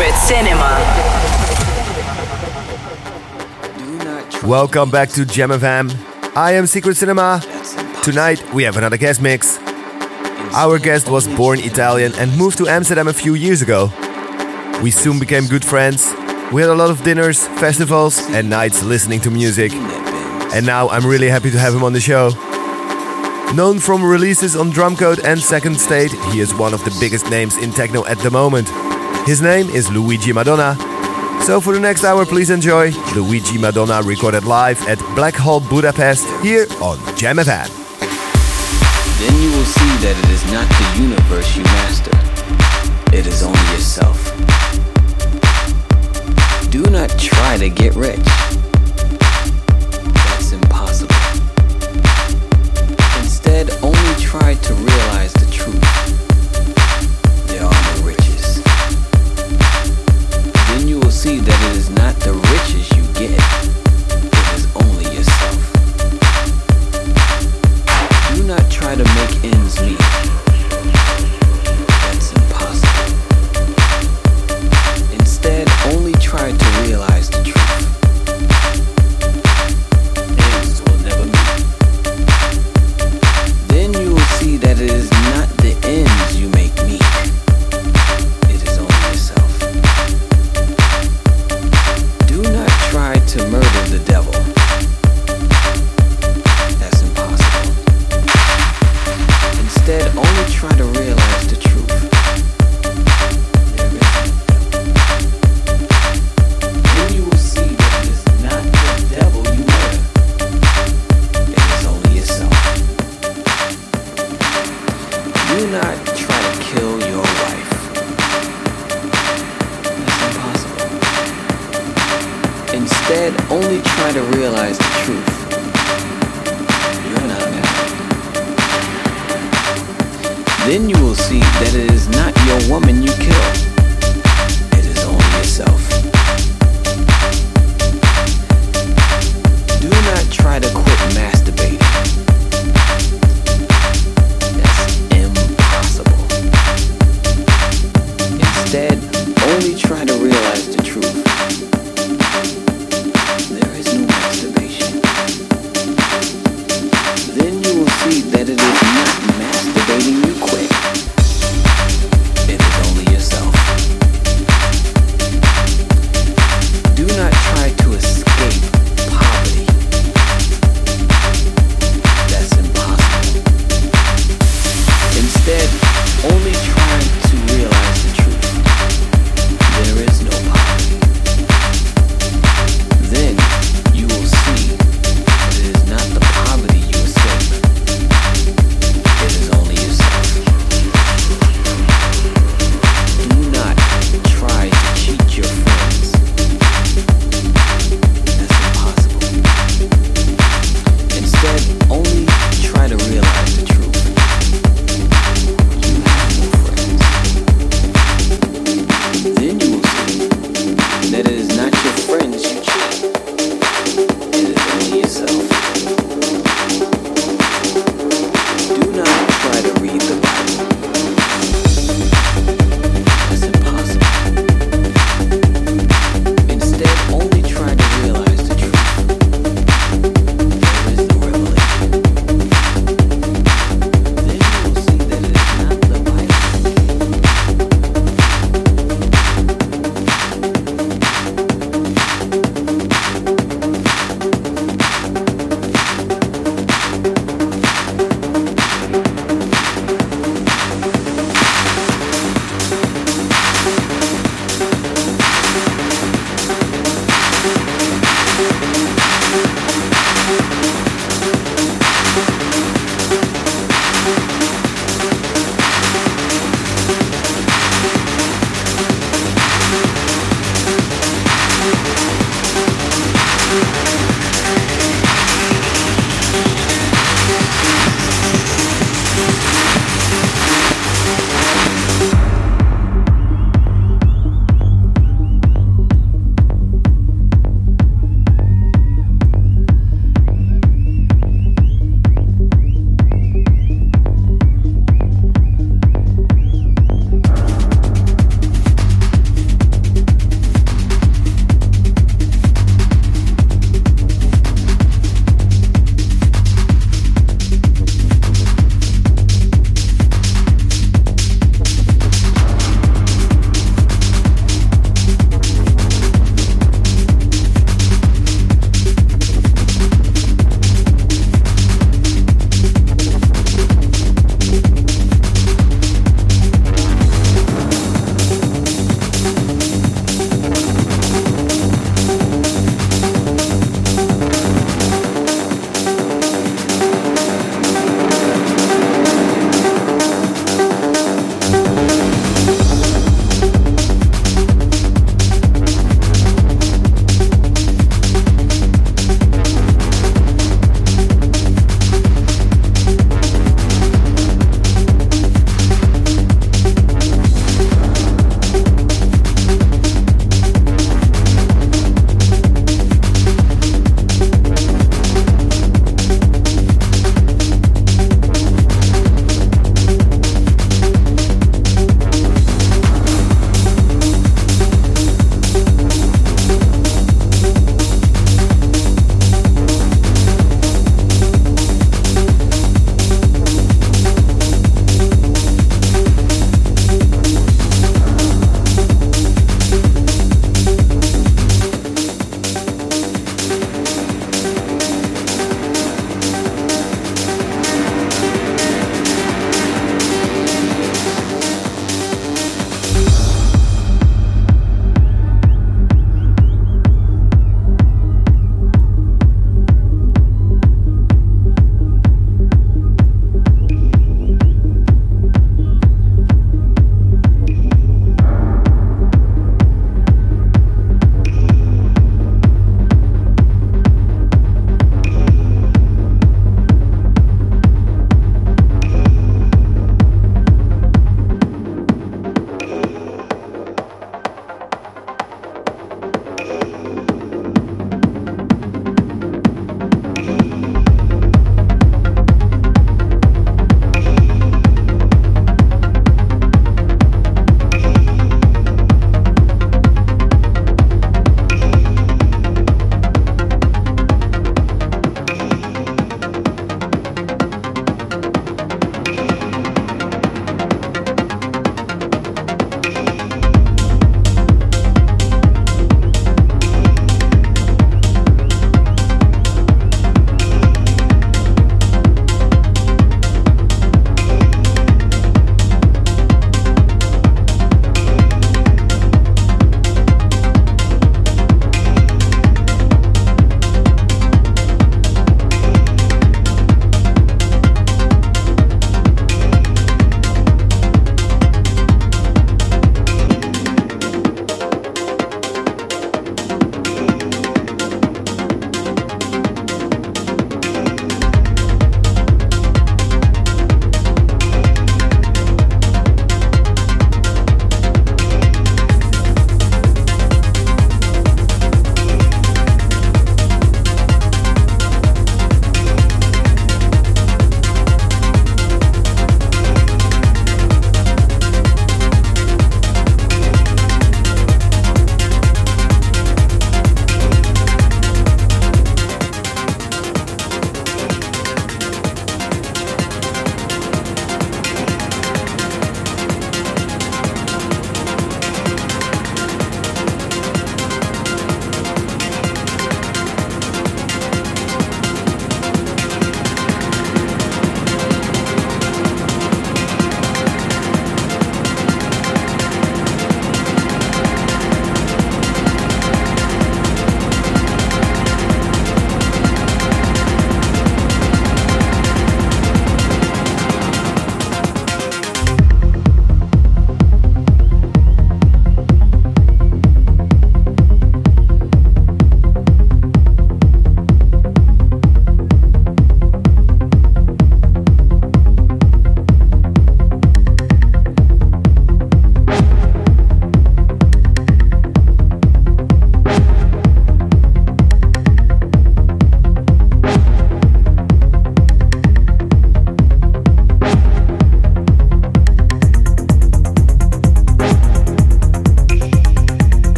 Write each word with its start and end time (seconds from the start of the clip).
Secret 0.00 0.16
Cinema. 0.16 0.80
Welcome 4.42 4.90
back 4.90 5.10
to 5.10 5.26
Jam 5.26 5.50
FM. 5.50 5.94
I 6.34 6.52
am 6.52 6.66
Secret 6.66 6.96
Cinema. 6.96 7.42
Tonight 8.02 8.42
we 8.54 8.62
have 8.62 8.78
another 8.78 8.96
guest 8.96 9.20
mix. 9.20 9.58
Our 10.54 10.78
guest 10.78 11.10
was 11.10 11.28
born 11.28 11.58
Italian 11.60 12.14
and 12.14 12.34
moved 12.38 12.56
to 12.58 12.66
Amsterdam 12.66 13.08
a 13.08 13.12
few 13.12 13.34
years 13.34 13.60
ago. 13.60 13.92
We 14.82 14.90
soon 14.90 15.18
became 15.18 15.44
good 15.46 15.66
friends. 15.66 16.06
We 16.50 16.62
had 16.62 16.70
a 16.70 16.74
lot 16.74 16.88
of 16.88 17.02
dinners, 17.02 17.46
festivals, 17.60 18.18
and 18.30 18.48
nights 18.48 18.82
listening 18.82 19.20
to 19.20 19.30
music. 19.30 19.70
And 20.54 20.64
now 20.64 20.88
I'm 20.88 21.04
really 21.04 21.28
happy 21.28 21.50
to 21.50 21.58
have 21.58 21.74
him 21.74 21.84
on 21.84 21.92
the 21.92 22.00
show. 22.00 22.30
Known 23.54 23.78
from 23.78 24.02
releases 24.02 24.56
on 24.56 24.72
Drumcode 24.72 25.22
and 25.24 25.38
Second 25.38 25.78
State, 25.78 26.12
he 26.32 26.40
is 26.40 26.54
one 26.54 26.72
of 26.72 26.82
the 26.84 26.96
biggest 27.00 27.28
names 27.28 27.58
in 27.58 27.70
techno 27.70 28.06
at 28.06 28.18
the 28.20 28.30
moment. 28.30 28.70
His 29.30 29.40
name 29.40 29.70
is 29.70 29.88
Luigi 29.88 30.32
Madonna. 30.32 30.74
So 31.44 31.60
for 31.60 31.72
the 31.72 31.78
next 31.78 32.02
hour, 32.02 32.26
please 32.26 32.50
enjoy 32.50 32.90
Luigi 33.14 33.58
Madonna 33.58 34.02
recorded 34.02 34.42
live 34.42 34.84
at 34.88 34.98
Black 35.14 35.36
Hole 35.36 35.60
Budapest 35.60 36.26
here 36.42 36.66
on 36.82 36.98
Jam. 37.16 37.36
Then 37.36 37.46
you 39.40 39.52
will 39.52 39.64
see 39.64 39.88
that 40.02 40.16
it 40.18 40.30
is 40.30 40.42
not 40.50 40.66
the 40.68 40.84
universe 41.00 41.56
you 41.56 41.62
master, 41.62 42.10
it 43.16 43.24
is 43.28 43.44
only 43.44 43.60
yourself. 43.70 44.18
Do 46.72 46.82
not 46.90 47.16
try 47.16 47.56
to 47.56 47.68
get 47.68 47.94
rich. 47.94 48.18
That's 50.26 50.50
impossible. 50.50 51.14
Instead, 53.20 53.70
only 53.80 54.14
try 54.20 54.54
to 54.54 54.74
realize 54.74 55.19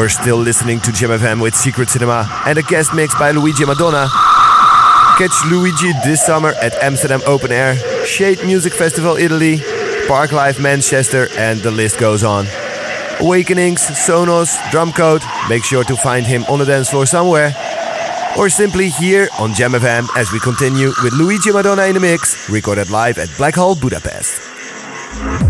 You're 0.00 0.08
still 0.08 0.38
listening 0.38 0.80
to 0.80 0.92
Jam 0.92 1.10
FM 1.10 1.42
with 1.42 1.54
Secret 1.54 1.90
Cinema 1.90 2.26
and 2.46 2.56
a 2.56 2.62
guest 2.62 2.94
mix 2.94 3.14
by 3.16 3.32
Luigi 3.32 3.66
Madonna. 3.66 4.08
Catch 5.18 5.44
Luigi 5.50 5.92
this 6.02 6.24
summer 6.24 6.54
at 6.62 6.72
Amsterdam 6.82 7.20
Open 7.26 7.52
Air, 7.52 7.76
Shade 8.06 8.42
Music 8.46 8.72
Festival 8.72 9.16
Italy, 9.16 9.58
Parklife 10.08 10.58
Manchester, 10.58 11.28
and 11.36 11.60
the 11.60 11.70
list 11.70 11.98
goes 11.98 12.24
on. 12.24 12.46
Awakenings, 13.20 13.82
Sónar, 13.82 14.46
Drumcode, 14.70 15.22
make 15.50 15.64
sure 15.64 15.84
to 15.84 15.94
find 15.96 16.26
him 16.26 16.44
on 16.44 16.60
the 16.60 16.64
dance 16.64 16.88
floor 16.88 17.04
somewhere. 17.04 17.54
Or 18.38 18.48
simply 18.48 18.88
here 18.88 19.28
on 19.38 19.52
Jam 19.52 19.72
FM 19.72 20.08
as 20.16 20.32
we 20.32 20.40
continue 20.40 20.92
with 21.04 21.12
Luigi 21.12 21.52
Madonna 21.52 21.84
in 21.84 21.92
the 21.92 22.00
mix, 22.00 22.48
recorded 22.48 22.88
live 22.88 23.18
at 23.18 23.28
Black 23.36 23.54
Hole 23.54 23.74
Budapest. 23.74 25.49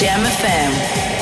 Jam 0.00 0.24
FM. 0.24 1.19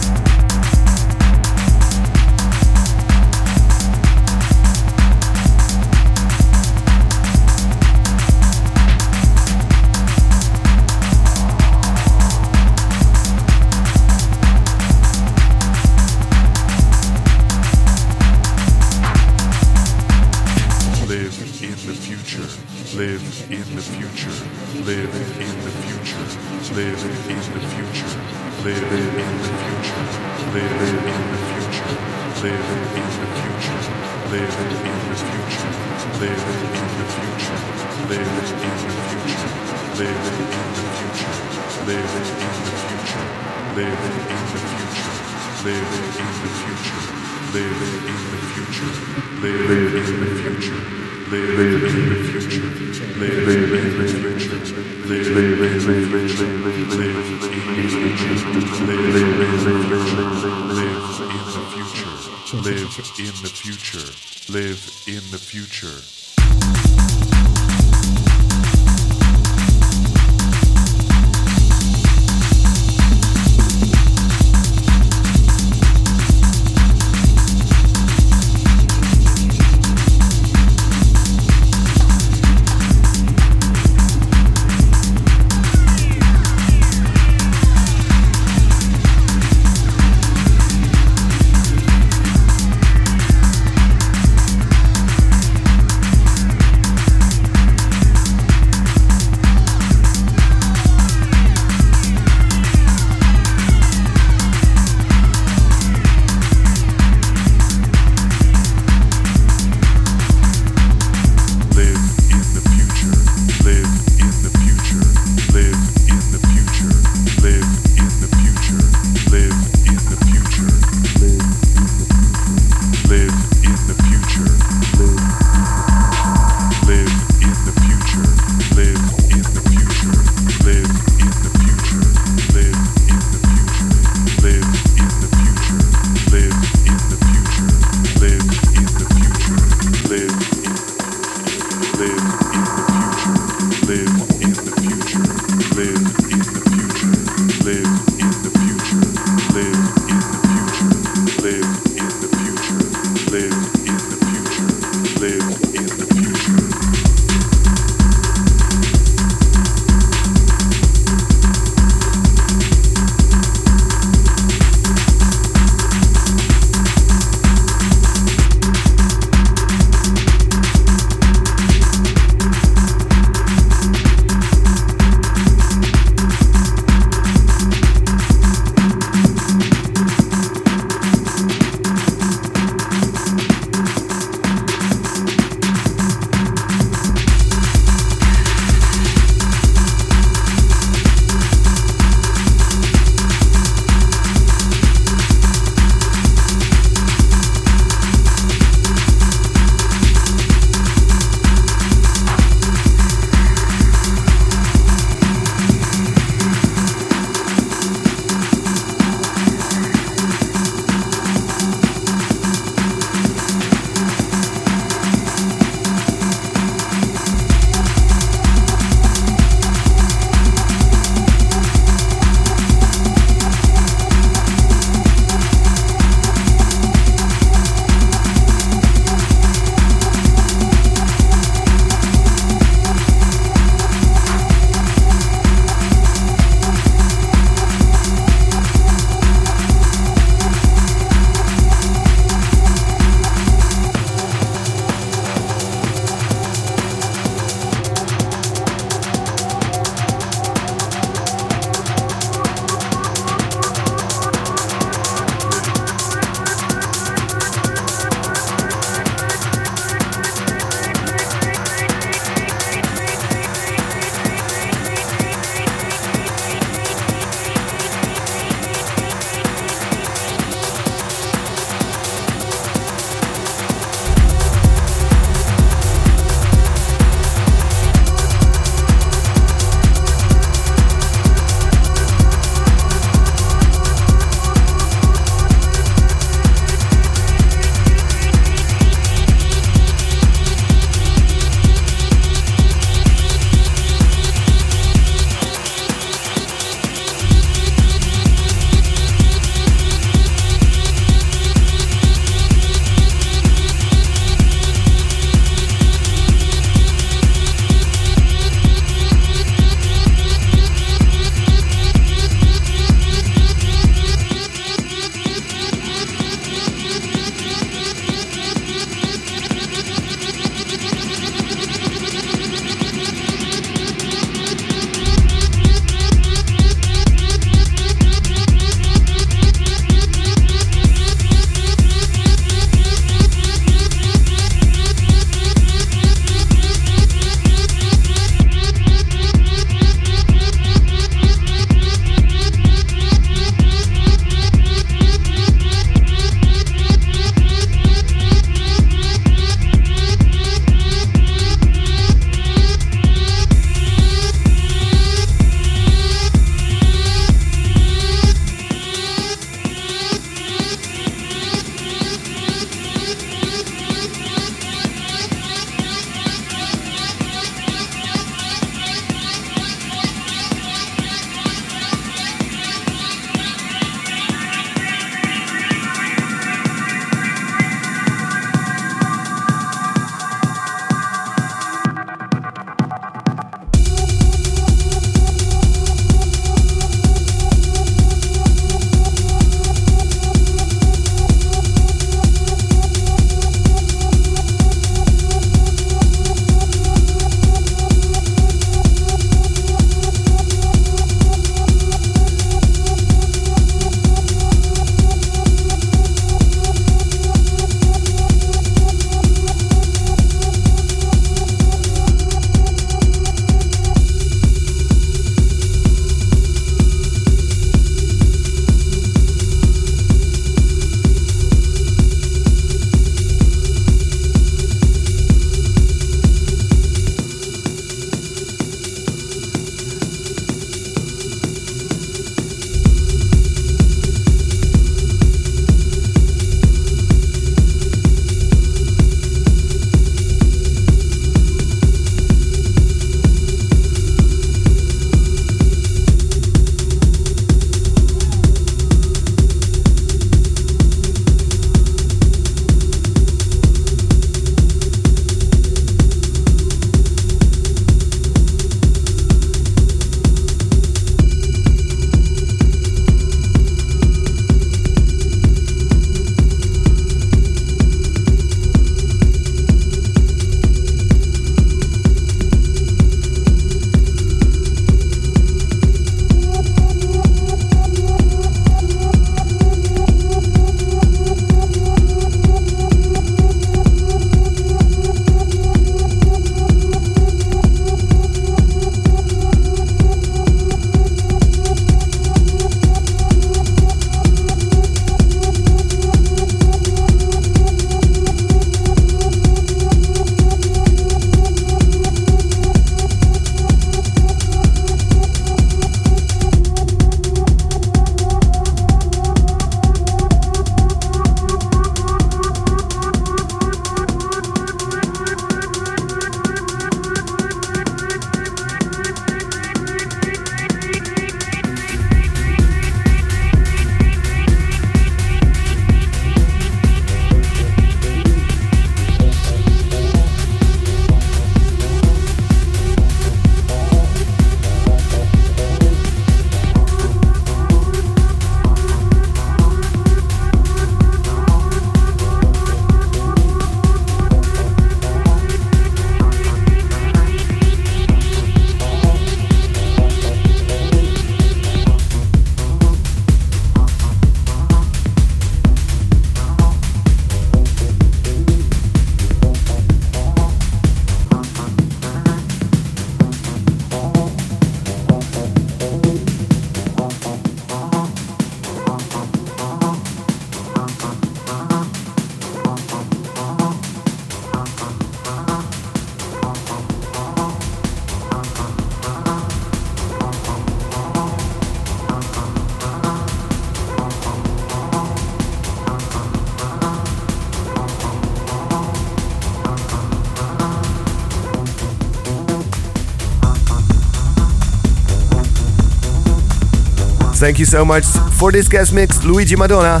Thank 597.50 597.58
you 597.58 597.66
so 597.66 597.84
much 597.84 598.06
for 598.38 598.52
this 598.52 598.68
guest 598.68 598.92
mix, 598.92 599.24
Luigi 599.24 599.56
Madonna. 599.56 600.00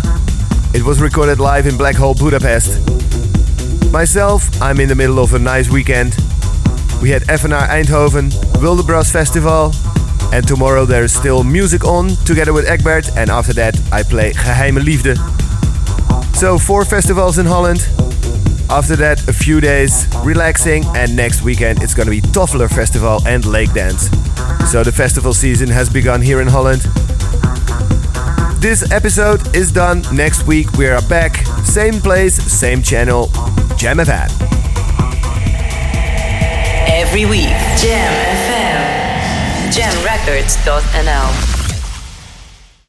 It 0.72 0.84
was 0.84 1.00
recorded 1.00 1.40
live 1.40 1.66
in 1.66 1.76
Black 1.76 1.96
Hole, 1.96 2.14
Budapest. 2.14 2.78
Myself, 3.90 4.62
I'm 4.62 4.78
in 4.78 4.88
the 4.88 4.94
middle 4.94 5.18
of 5.18 5.34
a 5.34 5.38
nice 5.40 5.68
weekend. 5.68 6.14
We 7.02 7.10
had 7.10 7.22
FNR 7.22 7.66
Eindhoven, 7.66 8.30
Wildebras 8.62 9.10
Festival, 9.10 9.72
and 10.32 10.46
tomorrow 10.46 10.84
there 10.84 11.02
is 11.02 11.12
still 11.12 11.42
music 11.42 11.84
on 11.84 12.10
together 12.24 12.52
with 12.52 12.68
Egbert, 12.68 13.16
and 13.16 13.30
after 13.30 13.52
that 13.54 13.76
I 13.90 14.04
play 14.04 14.30
Geheime 14.32 14.78
Liefde. 14.78 15.16
So, 16.36 16.56
four 16.56 16.84
festivals 16.84 17.38
in 17.38 17.46
Holland. 17.46 17.80
After 18.70 18.94
that, 18.94 19.26
a 19.26 19.32
few 19.32 19.60
days 19.60 20.06
relaxing, 20.22 20.84
and 20.94 21.16
next 21.16 21.42
weekend 21.42 21.82
it's 21.82 21.94
gonna 21.94 22.12
be 22.12 22.20
Toffler 22.20 22.72
Festival 22.72 23.20
and 23.26 23.44
Lake 23.44 23.72
Dance. 23.72 24.08
So, 24.70 24.84
the 24.84 24.92
festival 24.92 25.34
season 25.34 25.68
has 25.68 25.90
begun 25.90 26.22
here 26.22 26.40
in 26.40 26.46
Holland. 26.46 26.86
This 28.60 28.92
episode 28.92 29.56
is 29.56 29.72
done. 29.72 30.02
Next 30.12 30.46
week 30.46 30.70
we 30.72 30.86
are 30.86 31.00
back. 31.08 31.36
Same 31.64 31.94
place, 31.94 32.34
same 32.34 32.82
channel. 32.82 33.28
Jam 33.78 33.96
FM. 33.96 34.28
Every 36.86 37.24
week, 37.24 37.48
Jam 37.80 38.12
FM. 38.36 39.72
Jamrecords.nl 39.72 41.49